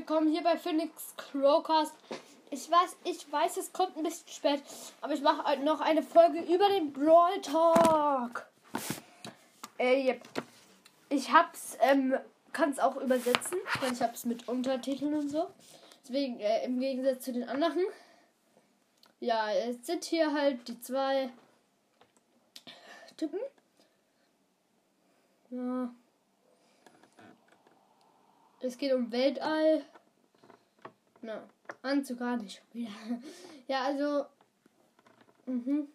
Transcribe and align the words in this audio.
willkommen 0.00 0.32
hier 0.32 0.42
bei 0.42 0.56
Phoenix 0.56 1.14
Crowcast. 1.14 1.92
Ich 2.50 2.70
weiß, 2.70 2.96
ich 3.04 3.30
weiß, 3.30 3.58
es 3.58 3.70
kommt 3.70 3.98
ein 3.98 4.02
bisschen 4.02 4.26
spät, 4.28 4.62
aber 5.02 5.12
ich 5.12 5.20
mache 5.20 5.58
noch 5.58 5.82
eine 5.82 6.02
Folge 6.02 6.40
über 6.40 6.70
den 6.70 6.90
Brawl 6.90 7.38
Talk. 7.42 8.46
Äh, 9.78 10.06
yep. 10.06 10.22
Ich 11.10 11.30
hab's, 11.30 11.76
ähm, 11.80 12.16
kann 12.54 12.70
es 12.70 12.78
auch 12.78 12.96
übersetzen, 12.96 13.58
weil 13.82 13.92
ich 13.92 14.00
hab's 14.00 14.24
mit 14.24 14.48
Untertiteln 14.48 15.12
und 15.12 15.28
so. 15.28 15.50
Deswegen, 16.02 16.40
äh, 16.40 16.64
im 16.64 16.80
Gegensatz 16.80 17.24
zu 17.24 17.34
den 17.34 17.46
anderen. 17.46 17.84
Ja, 19.20 19.52
es 19.52 19.84
sind 19.84 20.04
hier 20.04 20.32
halt 20.32 20.66
die 20.66 20.80
zwei 20.80 21.28
Typen. 23.18 23.40
Ja. 25.50 25.90
Es 28.60 28.76
geht 28.76 28.92
um 28.92 29.10
Weltall. 29.10 29.84
Na, 31.22 31.42
Anzug 31.82 32.18
gar 32.18 32.36
nicht 32.36 32.62
wieder. 32.72 32.90
Ja, 33.68 33.84
also. 33.84 34.26
Mhm. 35.46 35.86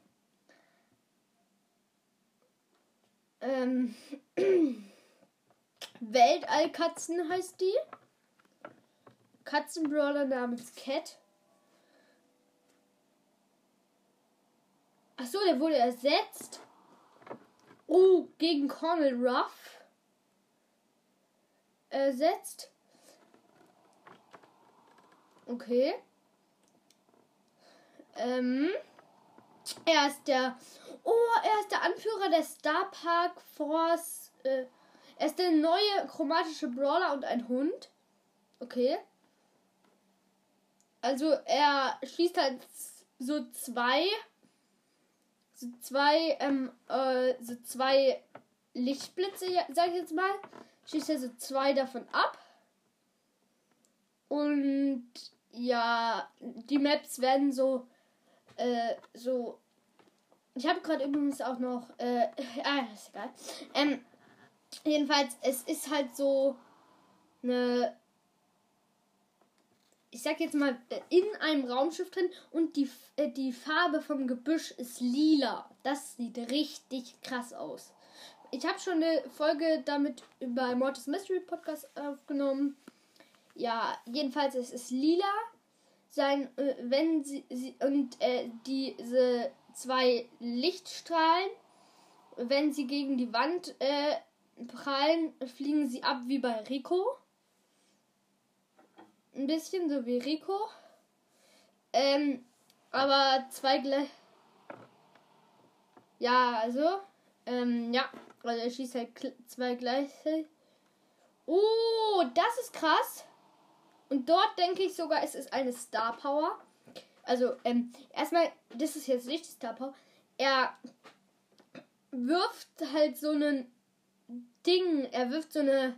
Ähm. 3.42 3.94
Weltallkatzen 6.00 7.28
heißt 7.30 7.60
die. 7.60 7.74
Katzenbrawler 9.44 10.26
namens 10.26 10.74
Cat. 10.76 11.18
Achso, 15.18 15.40
der 15.46 15.60
wurde 15.60 15.76
ersetzt. 15.76 16.62
Oh, 17.88 18.28
gegen 18.38 18.68
Cornel 18.68 19.16
Ruff. 19.16 19.65
Ersetzt. 21.96 22.70
Okay. 25.46 25.96
Ähm. 28.18 28.70
Er 29.86 30.08
ist 30.08 30.28
der. 30.28 30.58
Oh, 31.06 31.14
er 31.42 31.62
ist 31.62 31.72
der 31.72 31.84
Anführer 31.84 32.30
der 32.30 32.44
Star 32.44 32.92
Park 32.92 33.40
Force. 33.56 34.34
Äh, 34.44 34.66
er 35.18 35.28
ist 35.28 35.40
der 35.40 35.52
neue 35.52 36.08
chromatische 36.10 36.68
Brawler 36.68 37.14
und 37.14 37.24
ein 37.24 37.48
Hund. 37.48 37.90
Okay. 38.60 38.98
Also 41.00 41.32
er 41.46 41.98
schießt 42.04 42.38
halt 42.38 42.68
so 43.20 43.50
zwei. 43.52 44.06
So 45.54 45.68
zwei, 45.80 46.36
ähm, 46.42 46.74
äh, 46.90 47.36
so 47.42 47.56
zwei 47.64 48.22
Lichtblitze, 48.74 49.46
sag 49.72 49.88
ich 49.88 49.96
jetzt 49.96 50.14
mal. 50.14 50.32
Schießt 50.86 51.10
er 51.10 51.20
so 51.20 51.30
zwei 51.38 51.74
davon 51.74 52.08
ab. 52.12 52.38
Und 54.28 55.08
ja, 55.52 56.30
die 56.40 56.78
Maps 56.78 57.20
werden 57.20 57.52
so, 57.52 57.88
äh, 58.58 58.96
so. 59.14 59.60
Ich 60.56 60.68
habe 60.68 60.82
gerade 60.82 61.06
übrigens 61.06 61.42
auch 61.42 61.60
noch, 61.60 61.90
äh, 61.98 62.28
ah, 62.64 62.86
ist 62.94 63.10
egal. 63.10 63.30
Ähm, 63.74 64.06
jedenfalls, 64.84 65.36
es 65.42 65.64
ist 65.64 65.90
halt 65.90 66.16
so 66.16 66.56
eine, 67.44 67.96
ich 70.12 70.22
sag 70.22 70.40
jetzt 70.40 70.56
mal, 70.56 70.78
in 71.10 71.26
einem 71.42 71.70
Raumschiff 71.70 72.10
drin 72.10 72.30
und 72.52 72.76
die, 72.76 72.90
äh, 73.18 73.30
die 73.30 73.52
Farbe 73.52 74.02
vom 74.02 74.28
Gebüsch 74.28 74.72
ist 74.72 75.02
lila. 75.02 75.70
Das 75.84 76.16
sieht 76.16 76.38
richtig 76.52 77.22
krass 77.22 77.54
aus. 77.54 77.92
Ich 78.52 78.66
habe 78.66 78.80
schon 78.80 79.04
eine 79.04 79.24
Folge 79.30 79.82
damit 79.86 80.24
über 80.40 80.76
Mortis 80.76 81.08
Mystery 81.08 81.40
Podcast 81.40 81.90
aufgenommen. 81.98 82.78
Ja, 83.56 83.98
jedenfalls 84.06 84.56
es 84.56 84.72
ist 84.72 84.92
lila. 84.92 85.32
Sein, 86.10 86.50
äh, 86.58 86.76
wenn 86.82 87.24
sie, 87.24 87.44
sie 87.50 87.76
und 87.82 88.22
äh, 88.22 88.50
diese 88.66 89.52
zwei 89.74 90.30
Lichtstrahlen, 90.40 91.50
wenn 92.38 92.72
sie 92.72 92.88
gegen 92.88 93.18
die 93.18 93.34
Wand 93.34 93.76
äh, 93.80 94.16
prallen, 94.68 95.34
fliegen 95.56 95.90
sie 95.90 96.04
ab 96.04 96.22
wie 96.26 96.40
bei 96.40 96.62
Rico. 96.70 97.18
Ein 99.34 99.48
bisschen 99.48 99.90
so 99.90 100.06
wie 100.06 100.18
Rico. 100.18 100.58
Ähm, 101.92 102.46
aber 102.92 103.46
zwei 103.50 103.80
gleich. 103.80 104.10
Ja, 106.20 106.60
also. 106.60 107.02
Ähm, 107.46 107.94
ja. 107.94 108.10
Also 108.44 108.62
er 108.62 108.70
schießt 108.70 108.96
halt 108.96 109.10
zwei 109.48 109.76
gleiche. 109.76 110.46
Oh, 111.46 112.24
das 112.34 112.60
ist 112.62 112.74
krass. 112.74 113.26
Und 114.10 114.30
dort 114.30 114.58
denke 114.58 114.84
ich 114.84 114.96
sogar, 114.96 115.24
es 115.24 115.36
ist 115.36 115.52
eine 115.52 115.74
Star 115.74 116.16
Power. 116.18 116.60
Also, 117.24 117.56
ähm, 117.64 117.92
erstmal, 118.14 118.52
das 118.76 118.96
ist 118.96 119.08
jetzt 119.08 119.26
nicht 119.26 119.46
Star 119.46 119.74
Power. 119.74 119.96
Er 120.38 120.78
wirft 122.12 122.70
halt 122.94 123.18
so 123.18 123.32
ein 123.32 123.72
Ding, 124.66 125.06
er 125.12 125.32
wirft 125.32 125.54
so 125.54 125.60
eine. 125.60 125.96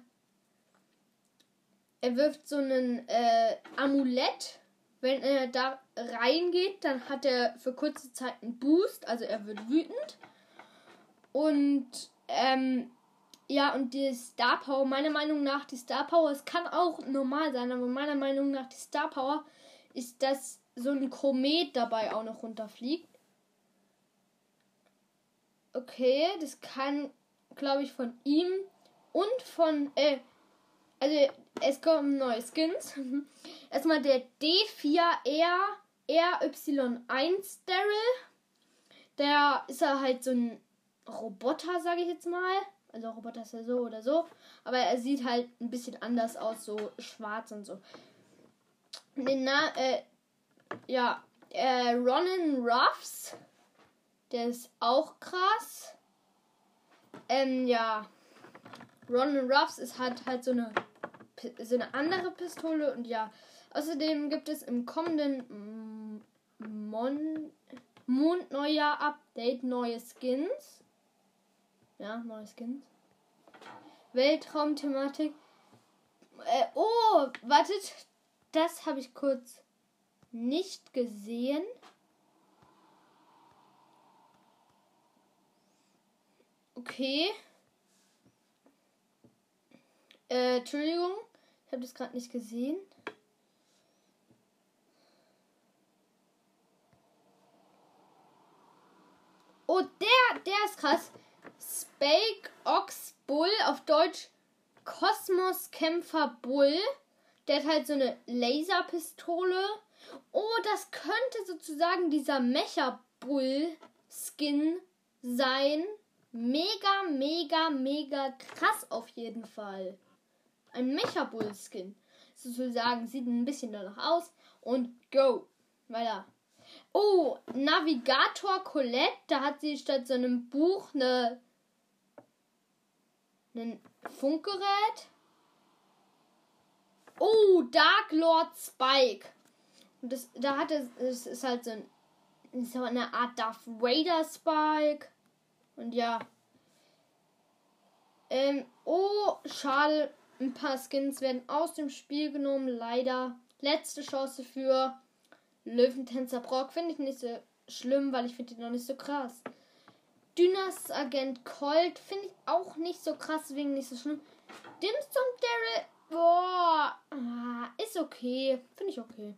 Er 2.00 2.16
wirft 2.16 2.47
so 2.47 2.58
ein 2.58 3.08
äh, 3.09 3.58
Amulett. 3.75 4.59
Wenn 5.00 5.22
er 5.22 5.47
da 5.47 5.79
reingeht, 5.96 6.84
dann 6.84 7.08
hat 7.08 7.25
er 7.25 7.58
für 7.59 7.74
kurze 7.74 8.12
Zeit 8.14 8.34
einen 8.41 8.58
Boost, 8.58 9.08
also 9.08 9.25
er 9.25 9.46
wird 9.46 9.69
wütend. 9.69 10.18
Und 11.37 11.91
ähm, 12.27 12.89
ja, 13.47 13.75
und 13.75 13.93
die 13.93 14.11
Star 14.15 14.59
Power, 14.59 14.85
meiner 14.85 15.11
Meinung 15.11 15.43
nach, 15.43 15.65
die 15.65 15.75
Star 15.77 16.07
Power, 16.07 16.31
es 16.31 16.43
kann 16.45 16.65
auch 16.65 16.97
normal 17.05 17.53
sein, 17.53 17.71
aber 17.71 17.85
meiner 17.85 18.15
Meinung 18.15 18.49
nach, 18.49 18.67
die 18.69 18.75
Star 18.75 19.07
Power 19.07 19.45
ist, 19.93 20.23
dass 20.23 20.59
so 20.75 20.89
ein 20.89 21.11
Komet 21.11 21.75
dabei 21.75 22.11
auch 22.11 22.23
noch 22.23 22.41
runterfliegt. 22.41 23.07
Okay, 25.73 26.25
das 26.41 26.59
kann, 26.59 27.11
glaube 27.55 27.83
ich, 27.83 27.93
von 27.93 28.17
ihm 28.23 28.47
und 29.13 29.41
von, 29.43 29.91
äh, 29.93 30.17
also 30.99 31.15
es 31.61 31.79
kommen 31.83 32.17
neue 32.17 32.41
Skins. 32.41 32.95
Erstmal 33.69 34.01
der 34.01 34.23
D4R 34.41 35.59
RY1 36.09 37.59
Daryl. 37.67 38.15
Der 39.19 39.63
ist 39.67 39.83
er 39.83 40.01
halt 40.01 40.23
so 40.23 40.31
ein 40.31 40.59
Roboter, 41.07 41.79
sage 41.81 42.01
ich 42.01 42.07
jetzt 42.07 42.28
mal. 42.28 42.56
Also 42.94 43.09
Roboter 43.09 43.41
ist 43.41 43.53
ja 43.53 43.63
so 43.63 43.79
oder 43.79 44.01
so. 44.01 44.25
Aber 44.63 44.78
er 44.78 44.97
sieht 44.97 45.23
halt 45.23 45.50
ein 45.59 45.69
bisschen 45.69 46.01
anders 46.01 46.38
aus, 46.38 46.66
so 46.66 46.91
schwarz 47.00 47.51
und 47.51 47.66
so. 47.66 47.79
Na 49.16 49.75
äh, 49.75 50.03
ja, 50.88 51.23
äh, 51.50 51.94
Ronan 51.94 52.67
Ruffs. 52.67 53.35
Der 54.31 54.47
ist 54.47 54.69
auch 54.79 55.19
krass. 55.19 55.96
Ähm, 57.29 57.67
ja. 57.67 58.06
Ronan 59.09 59.51
Ruffs 59.51 59.79
ist 59.79 59.97
halt 60.00 60.25
halt 60.25 60.44
so 60.44 60.51
eine 60.51 60.72
so 61.63 61.75
eine 61.75 61.94
andere 61.94 62.31
Pistole 62.31 62.94
und 62.94 63.06
ja. 63.06 63.31
Außerdem 63.72 64.29
gibt 64.29 64.50
es 64.50 64.63
im 64.63 64.85
kommenden 64.85 66.23
Mon 66.57 67.51
Mondneujahr 68.07 69.01
Update 69.01 69.63
neue 69.63 70.00
Skins. 70.00 70.84
Ja, 72.00 72.18
neue 72.18 72.46
Skins. 72.46 72.84
Weltraumthematik. 74.13 75.34
Äh, 76.46 76.66
oh, 76.75 77.28
wartet. 77.41 78.08
Das 78.52 78.85
habe 78.85 79.00
ich 79.00 79.13
kurz 79.16 79.62
nicht 80.31 80.94
gesehen. 80.94 81.63
Okay. 86.76 87.32
Äh, 90.29 90.58
Entschuldigung. 90.58 91.14
Ich 91.66 91.72
habe 91.72 91.82
das 91.82 91.96
gerade 91.96 92.16
nicht 92.16 92.32
gesehen. 92.32 92.78
Oh, 99.66 99.82
der, 99.82 100.40
der 100.46 100.66
ist 100.66 100.78
krass. 100.78 101.11
Spake 101.59 102.49
Ox 102.64 103.16
Bull, 103.26 103.49
auf 103.66 103.82
Deutsch 103.82 104.29
Kosmoskämpfer 104.85 106.38
Bull. 106.41 106.78
Der 107.47 107.58
hat 107.58 107.66
halt 107.66 107.88
so 107.88 107.94
eine 107.94 108.17
Laserpistole. 108.26 109.64
Oh, 110.32 110.58
das 110.64 110.91
könnte 110.91 111.46
sozusagen 111.46 112.09
dieser 112.09 112.40
Mecha 112.40 112.99
Bull 113.20 113.76
Skin 114.09 114.79
sein. 115.22 115.84
Mega, 116.32 117.03
mega, 117.09 117.70
mega 117.70 118.32
krass 118.32 118.90
auf 118.91 119.08
jeden 119.09 119.46
Fall. 119.46 119.97
Ein 120.72 120.93
Mecha 120.93 121.23
Bull 121.23 121.52
Skin. 121.53 121.96
Sozusagen 122.35 123.08
sieht 123.08 123.26
ein 123.26 123.46
bisschen 123.46 123.72
danach 123.72 123.97
aus. 123.97 124.32
Und 124.61 124.90
go. 125.11 125.47
Weiter. 125.88 126.26
Oh, 126.93 127.37
Navigator 127.53 128.63
Colette. 128.63 129.17
Da 129.28 129.41
hat 129.41 129.61
sie 129.61 129.78
statt 129.78 130.07
so 130.07 130.13
einem 130.13 130.49
Buch 130.49 130.93
eine 130.93 131.39
ein 133.57 133.79
Funkgerät. 134.09 135.07
Oh, 137.19 137.63
Dark 137.72 138.11
Lord 138.11 138.49
Spike. 138.55 139.28
Und 140.01 140.13
das, 140.13 140.29
da 140.35 140.57
hat 140.57 140.72
es, 140.72 140.85
es 140.99 141.28
ist 141.28 141.43
halt 141.43 141.66
so, 141.66 141.72
ein, 141.72 141.85
so 142.63 142.84
eine 142.84 143.13
Art 143.13 143.37
Darth 143.37 143.66
Vader 143.66 144.23
Spike. 144.23 145.07
Und 145.75 145.93
ja. 145.93 146.19
Ähm, 148.29 148.66
oh, 148.85 149.37
schade. 149.45 150.13
Ein 150.40 150.53
paar 150.53 150.78
Skins 150.78 151.22
werden 151.22 151.41
aus 151.47 151.73
dem 151.73 151.90
Spiel 151.90 152.31
genommen. 152.31 152.67
Leider. 152.67 153.35
Letzte 153.61 154.03
Chance 154.03 154.43
für 154.43 154.95
Löwentänzer 155.67 156.40
Brock. 156.40 156.72
Finde 156.72 156.93
ich 156.93 156.99
nicht 156.99 157.19
so 157.19 157.40
schlimm, 157.67 158.11
weil 158.11 158.25
ich 158.25 158.35
finde 158.35 158.53
ihn 158.53 158.61
noch 158.61 158.69
nicht 158.69 158.85
so 158.85 158.96
krass. 158.96 159.34
Dynas 160.37 160.91
Agent 160.91 161.43
Colt 161.46 161.99
finde 161.99 162.28
ich 162.28 162.34
auch 162.46 162.75
nicht 162.78 163.03
so 163.03 163.16
krass, 163.16 163.43
deswegen 163.49 163.73
nicht 163.73 163.90
so 163.90 163.96
schlimm. 163.96 164.22
Dimsum 164.81 165.23
Daryl, 165.41 165.85
boah, 166.09 166.96
ah, 167.09 167.69
ist 167.84 167.97
okay. 167.97 168.59
Finde 168.75 168.93
ich 168.93 168.99
okay. 168.99 169.34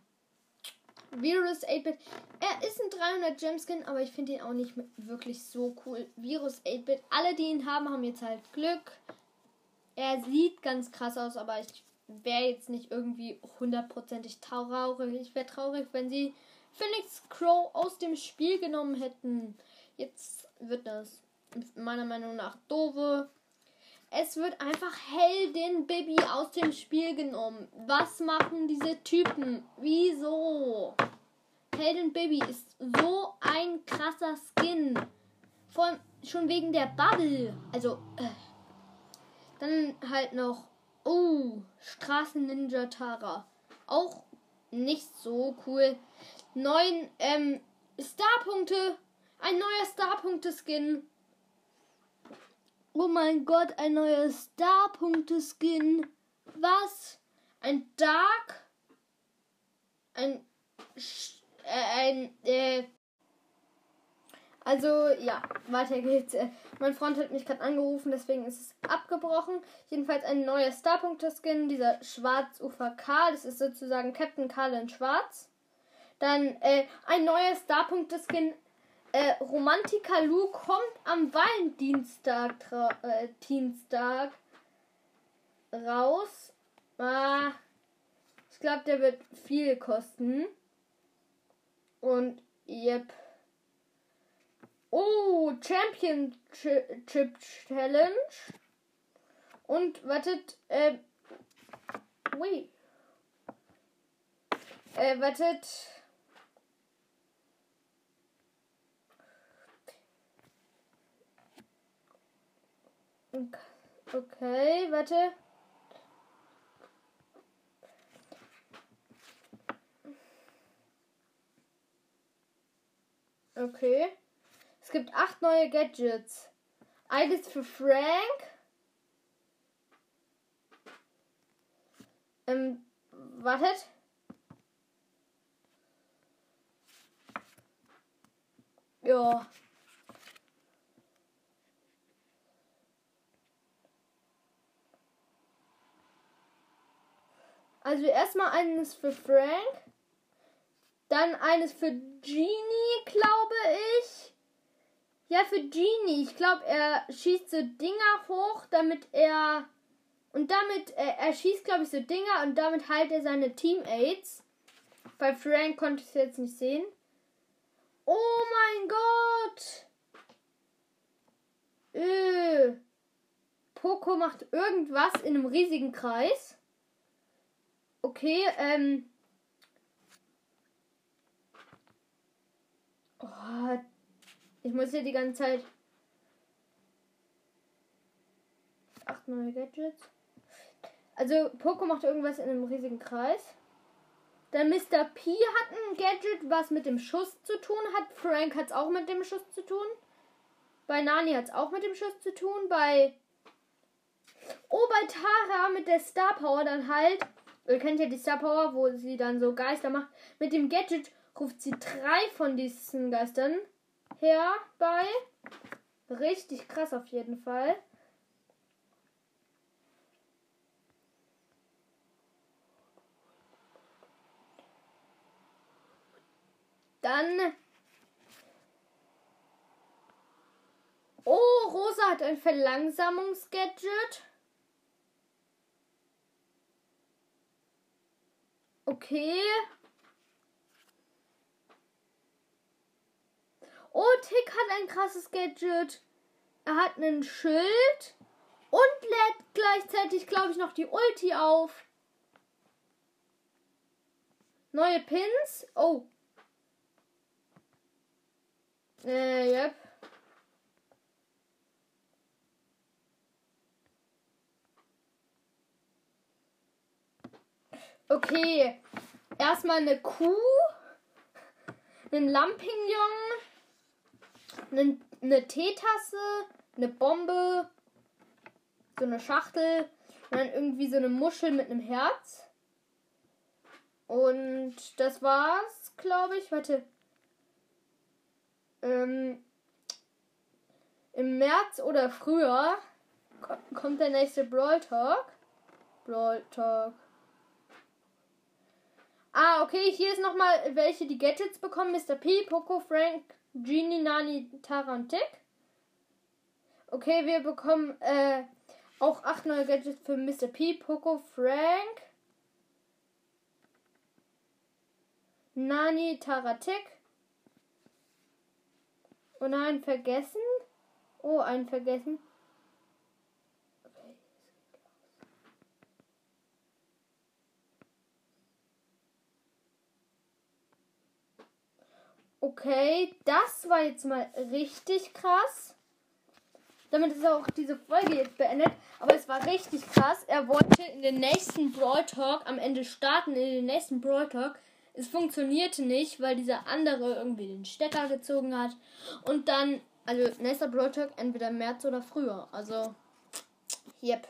Virus 1.12 1.66
8-Bit. 1.66 1.98
Er 2.38 2.68
ist 2.68 2.80
ein 2.80 2.90
300 2.90 3.40
Gemskin, 3.40 3.84
aber 3.86 4.00
ich 4.00 4.12
finde 4.12 4.32
ihn 4.32 4.42
auch 4.42 4.52
nicht 4.52 4.74
wirklich 4.96 5.42
so 5.44 5.74
cool. 5.84 6.06
Virus 6.16 6.60
8-Bit. 6.64 7.02
Alle, 7.10 7.34
die 7.34 7.50
ihn 7.50 7.66
haben, 7.66 7.88
haben 7.88 8.04
jetzt 8.04 8.22
halt 8.22 8.40
Glück. 8.52 8.92
Er 9.96 10.22
sieht 10.22 10.62
ganz 10.62 10.92
krass 10.92 11.18
aus, 11.18 11.36
aber 11.36 11.58
ich 11.60 11.82
wäre 12.22 12.50
jetzt 12.50 12.68
nicht 12.68 12.90
irgendwie 12.90 13.40
hundertprozentig 13.58 14.40
traurig. 14.40 15.14
Ich 15.20 15.34
wäre 15.34 15.46
traurig, 15.46 15.88
wenn 15.92 16.10
sie 16.10 16.34
Phoenix 16.72 17.22
Crow 17.28 17.70
aus 17.74 17.98
dem 17.98 18.16
Spiel 18.16 18.58
genommen 18.58 18.94
hätten. 18.94 19.56
Jetzt 19.96 20.48
wird 20.60 20.86
das 20.86 21.22
meiner 21.74 22.04
Meinung 22.04 22.36
nach 22.36 22.56
doofe. 22.68 23.28
Es 24.10 24.36
wird 24.36 24.60
einfach 24.60 24.92
Heldin 25.12 25.86
Baby 25.86 26.16
aus 26.32 26.50
dem 26.50 26.72
Spiel 26.72 27.14
genommen. 27.14 27.68
Was 27.86 28.18
machen 28.20 28.66
diese 28.66 29.00
Typen? 29.04 29.64
Wieso? 29.76 30.94
Heldin 31.76 32.12
Baby 32.12 32.40
ist 32.48 32.66
so 32.78 33.34
ein 33.40 33.84
krasser 33.86 34.36
Skin. 34.36 34.98
Vor 35.68 35.96
schon 36.24 36.48
wegen 36.48 36.72
der 36.72 36.86
Bubble. 36.86 37.54
Also, 37.72 37.98
äh. 38.16 38.28
dann 39.60 39.94
halt 40.10 40.32
noch, 40.32 40.64
oh, 41.04 41.62
Straßen 41.80 42.46
Ninja 42.46 42.86
Tara. 42.86 43.46
Auch 43.86 44.22
nicht 44.70 45.16
so 45.18 45.56
cool. 45.66 45.96
Neun 46.54 47.08
ähm, 47.18 47.60
Starpunkte. 47.98 48.98
Ein 49.38 49.58
neuer 49.58 49.86
Starpunkte-Skin. 49.92 51.10
Oh 52.92 53.08
mein 53.08 53.44
Gott, 53.44 53.78
ein 53.78 53.94
neuer 53.94 54.30
Star-Punkte-Skin. 54.30 56.06
Was? 56.56 57.18
Ein 57.60 57.88
Dark? 57.96 58.66
Ein. 60.14 60.44
Äh, 61.64 61.84
ein. 61.96 62.44
Äh. 62.44 62.84
Also, 64.70 65.08
ja, 65.18 65.42
weiter 65.66 66.00
geht's. 66.00 66.32
Äh, 66.32 66.46
mein 66.78 66.94
Freund 66.94 67.18
hat 67.18 67.32
mich 67.32 67.44
gerade 67.44 67.60
angerufen, 67.60 68.12
deswegen 68.12 68.46
ist 68.46 68.60
es 68.60 68.88
abgebrochen. 68.88 69.60
Jedenfalls 69.88 70.24
ein 70.24 70.44
neuer 70.44 70.70
Star-Punkte-Skin, 70.70 71.68
dieser 71.68 72.00
Schwarz-UVK. 72.04 73.32
Das 73.32 73.44
ist 73.44 73.58
sozusagen 73.58 74.12
Captain 74.12 74.46
Karl 74.46 74.74
in 74.74 74.88
Schwarz. 74.88 75.48
Dann 76.20 76.54
äh, 76.60 76.84
ein 77.06 77.24
neuer 77.24 77.56
Star-Punkte-Skin 77.56 78.52
äh, 79.10 79.32
Romantiker 79.40 80.24
Lu 80.26 80.46
kommt 80.52 80.94
am 81.02 81.34
Valentinstag 81.34 82.54
äh, 83.02 83.26
Dienstag 83.48 84.30
raus. 85.72 86.52
Ah, 86.96 87.50
ich 88.52 88.60
glaube, 88.60 88.84
der 88.86 89.00
wird 89.00 89.20
viel 89.44 89.74
kosten. 89.74 90.46
Und 92.00 92.40
yep. 92.68 93.12
Oh, 94.90 95.52
Championship 95.60 97.38
Challenge. 97.68 98.14
Und 99.66 100.04
wartet, 100.06 100.56
äh, 100.68 100.94
wait. 102.36 102.70
Äh, 104.96 105.20
wartet. 105.20 105.66
Okay, 114.12 114.88
warte. 114.90 115.32
Okay. 123.56 124.19
Es 124.90 124.94
gibt 124.94 125.14
acht 125.14 125.40
neue 125.40 125.70
Gadgets. 125.70 126.48
Eines 127.08 127.46
für 127.46 127.62
Frank. 127.62 128.02
Ähm, 132.48 132.84
wartet. 133.12 133.86
Ja. 139.02 139.46
Also 147.82 148.06
erstmal 148.06 148.50
eines 148.50 148.94
für 148.96 149.12
Frank. 149.12 149.52
Dann 151.08 151.36
eines 151.36 151.72
für 151.72 151.92
Genie, 151.92 153.04
glaube 153.04 153.54
ich. 154.00 154.29
Ja, 155.30 155.44
für 155.44 155.60
Genie. 155.60 156.24
Ich 156.24 156.34
glaube, 156.36 156.66
er 156.66 157.04
schießt 157.08 157.50
so 157.50 157.62
Dinger 157.62 158.26
hoch, 158.26 158.66
damit 158.68 159.06
er. 159.12 159.68
Und 160.32 160.50
damit, 160.50 160.90
er, 160.96 161.18
er 161.18 161.32
schießt, 161.32 161.64
glaube 161.64 161.84
ich, 161.84 161.88
so 161.88 162.00
Dinger 162.00 162.42
und 162.42 162.56
damit 162.56 162.88
heilt 162.88 163.12
er 163.12 163.22
seine 163.22 163.54
Teammates. 163.54 164.42
Bei 165.18 165.32
Frank 165.36 165.76
konnte 165.76 166.02
ich 166.02 166.08
es 166.08 166.14
jetzt 166.14 166.38
nicht 166.40 166.58
sehen. 166.58 166.82
Oh 168.06 168.42
mein 168.76 168.88
Gott! 168.88 169.86
Öh. 171.94 172.74
Poco 173.76 174.16
macht 174.16 174.46
irgendwas 174.50 175.14
in 175.22 175.36
einem 175.36 175.46
riesigen 175.46 175.92
Kreis. 175.92 176.58
Okay, 178.02 178.46
ähm. 178.58 179.08
Oh, 183.20 183.78
ich 184.70 184.76
muss 184.76 184.92
hier 184.92 185.02
die 185.02 185.10
ganze 185.10 185.42
Zeit. 185.42 185.64
Acht 189.04 189.26
neue 189.26 189.52
Gadgets. 189.52 190.08
Also, 191.16 191.50
Poco 191.58 191.84
macht 191.86 192.04
irgendwas 192.04 192.38
in 192.38 192.48
einem 192.48 192.64
riesigen 192.64 193.00
Kreis. 193.00 193.56
Dann 194.52 194.68
Mr. 194.68 195.04
P 195.12 195.32
hat 195.32 195.70
ein 195.72 195.96
Gadget, 195.96 196.48
was 196.48 196.70
mit 196.70 196.86
dem 196.86 197.00
Schuss 197.00 197.42
zu 197.42 197.60
tun 197.60 197.82
hat. 197.96 198.12
Frank 198.14 198.54
hat 198.54 198.66
es 198.66 198.72
auch 198.72 198.90
mit 198.90 199.08
dem 199.08 199.24
Schuss 199.24 199.42
zu 199.50 199.66
tun. 199.66 199.86
Bei 200.86 201.02
Nani 201.02 201.32
hat 201.32 201.46
es 201.46 201.52
auch 201.52 201.72
mit 201.72 201.82
dem 201.82 201.96
Schuss 201.96 202.20
zu 202.20 202.32
tun. 202.32 202.68
Bei. 202.68 203.14
Oh, 204.68 204.86
bei 204.88 205.06
Tara 205.08 205.68
mit 205.70 205.88
der 205.88 205.98
Star 205.98 206.36
Power 206.36 206.64
dann 206.64 206.86
halt 206.88 207.18
Ihr 207.66 207.78
kennt 207.78 208.00
ja 208.00 208.06
die 208.06 208.18
Star 208.18 208.38
Power, 208.38 208.74
wo 208.74 208.90
sie 208.90 209.16
dann 209.16 209.38
so 209.38 209.54
Geister 209.54 209.90
macht. 209.90 210.08
Mit 210.38 210.52
dem 210.52 210.68
Gadget 210.68 211.10
ruft 211.38 211.60
sie 211.60 211.72
drei 211.72 212.28
von 212.36 212.56
diesen 212.56 213.10
Geistern 213.10 213.58
herbei. 214.18 215.06
Richtig 216.10 216.68
krass 216.68 216.92
auf 216.92 217.06
jeden 217.06 217.38
Fall. 217.38 217.76
Dann. 227.00 227.54
Oh, 231.24 231.68
Rosa 231.70 232.10
hat 232.10 232.22
ein 232.22 232.38
Verlangsamungsgadget. 232.38 234.24
Okay. 238.86 239.40
Oh, 243.92 244.06
Tick 244.22 244.50
hat 244.50 244.80
ein 244.80 244.86
krasses 244.86 245.30
Gadget. 245.30 246.00
Er 246.64 246.76
hat 246.76 246.96
einen 246.96 247.22
Schild 247.22 248.14
und 248.70 249.02
lädt 249.02 249.54
gleichzeitig, 249.54 250.26
glaube 250.26 250.52
ich, 250.52 250.56
noch 250.56 250.72
die 250.72 250.86
Ulti 250.86 251.34
auf. 251.34 251.84
Neue 254.72 255.00
Pins. 255.00 255.66
Oh. 255.74 256.04
Äh, 259.04 259.50
yep. 259.50 259.74
Okay. 268.08 268.80
Erstmal 269.38 269.78
eine 269.78 270.00
Kuh. 270.00 270.36
Einen 272.12 272.28
Lampignon. 272.28 273.49
Eine 274.70 275.48
Teetasse. 275.48 276.16
Eine 276.76 276.88
Bombe. 276.88 277.68
So 278.98 279.04
eine 279.04 279.20
Schachtel. 279.20 279.88
Und 280.30 280.38
dann 280.38 280.52
irgendwie 280.52 280.88
so 280.88 280.96
eine 280.96 281.08
Muschel 281.08 281.50
mit 281.50 281.70
einem 281.70 281.80
Herz. 281.80 282.48
Und 284.06 284.76
das 284.98 285.22
war's, 285.22 285.92
glaube 285.96 286.36
ich. 286.38 286.50
Warte. 286.50 286.84
Ähm, 288.82 289.44
Im 291.12 291.38
März 291.38 291.80
oder 291.80 292.10
früher 292.10 292.78
kommt 293.74 294.00
der 294.00 294.10
nächste 294.10 294.44
Brawl 294.44 294.80
Talk. 294.80 295.26
Brawl 296.04 296.42
Talk. 296.50 296.94
Ah, 299.32 299.62
okay, 299.62 299.92
hier 299.92 300.12
ist 300.12 300.20
nochmal, 300.20 300.74
welche 300.74 301.06
die 301.06 301.18
Gadgets 301.18 301.58
bekommen. 301.58 301.92
Mr. 301.92 302.16
P, 302.16 302.42
Poco, 302.48 302.80
Frank, 302.80 303.22
Genie, 303.54 304.00
Nani, 304.00 304.48
Tara 304.62 304.94
und 304.94 305.08
Tick. 305.08 305.28
Okay, 306.88 307.26
wir 307.26 307.40
bekommen 307.40 308.00
äh, 308.00 308.44
auch 309.00 309.24
acht 309.24 309.46
neue 309.46 309.66
Gadgets 309.66 310.00
für 310.04 310.16
Mr. 310.16 310.46
P, 310.46 310.74
Poco, 310.74 311.18
Frank, 311.34 312.02
Nani, 315.54 316.18
Tara, 316.20 316.54
Tick. 316.54 316.84
Und 319.40 319.54
einen 319.54 319.82
vergessen. 319.82 320.40
Oh, 321.22 321.40
einen 321.40 321.66
vergessen. 321.68 322.18
Okay, 332.42 333.14
das 333.24 333.68
war 333.68 333.82
jetzt 333.82 334.04
mal 334.06 334.26
richtig 334.50 335.12
krass. 335.12 335.74
Damit 336.90 337.12
ist 337.12 337.26
auch 337.26 337.46
diese 337.56 337.76
Folge 337.76 338.16
jetzt 338.16 338.36
beendet. 338.38 338.72
Aber 338.98 339.14
es 339.14 339.28
war 339.28 339.46
richtig 339.46 339.86
krass. 339.92 340.24
Er 340.26 340.48
wollte 340.48 340.82
in 340.82 341.02
den 341.02 341.20
nächsten 341.20 341.70
Brawl 341.72 342.04
Talk 342.04 342.42
am 342.46 342.58
Ende 342.58 342.84
starten, 342.84 343.32
in 343.32 343.56
den 343.56 343.66
nächsten 343.66 344.00
Brawl 344.00 344.28
Talk. 344.28 344.58
Es 344.94 345.06
funktionierte 345.06 345.82
nicht, 345.82 346.20
weil 346.20 346.34
dieser 346.34 346.66
andere 346.66 347.14
irgendwie 347.14 347.46
den 347.46 347.64
Stecker 347.64 348.08
gezogen 348.08 348.58
hat. 348.58 348.72
Und 349.24 349.48
dann, 349.48 349.80
also 350.06 350.30
nächster 350.42 350.68
Brawl 350.68 350.90
Talk 350.90 351.10
entweder 351.16 351.50
März 351.50 351.84
oder 351.84 352.02
früher. 352.02 352.48
Also, 352.52 352.94
yep. 354.02 354.26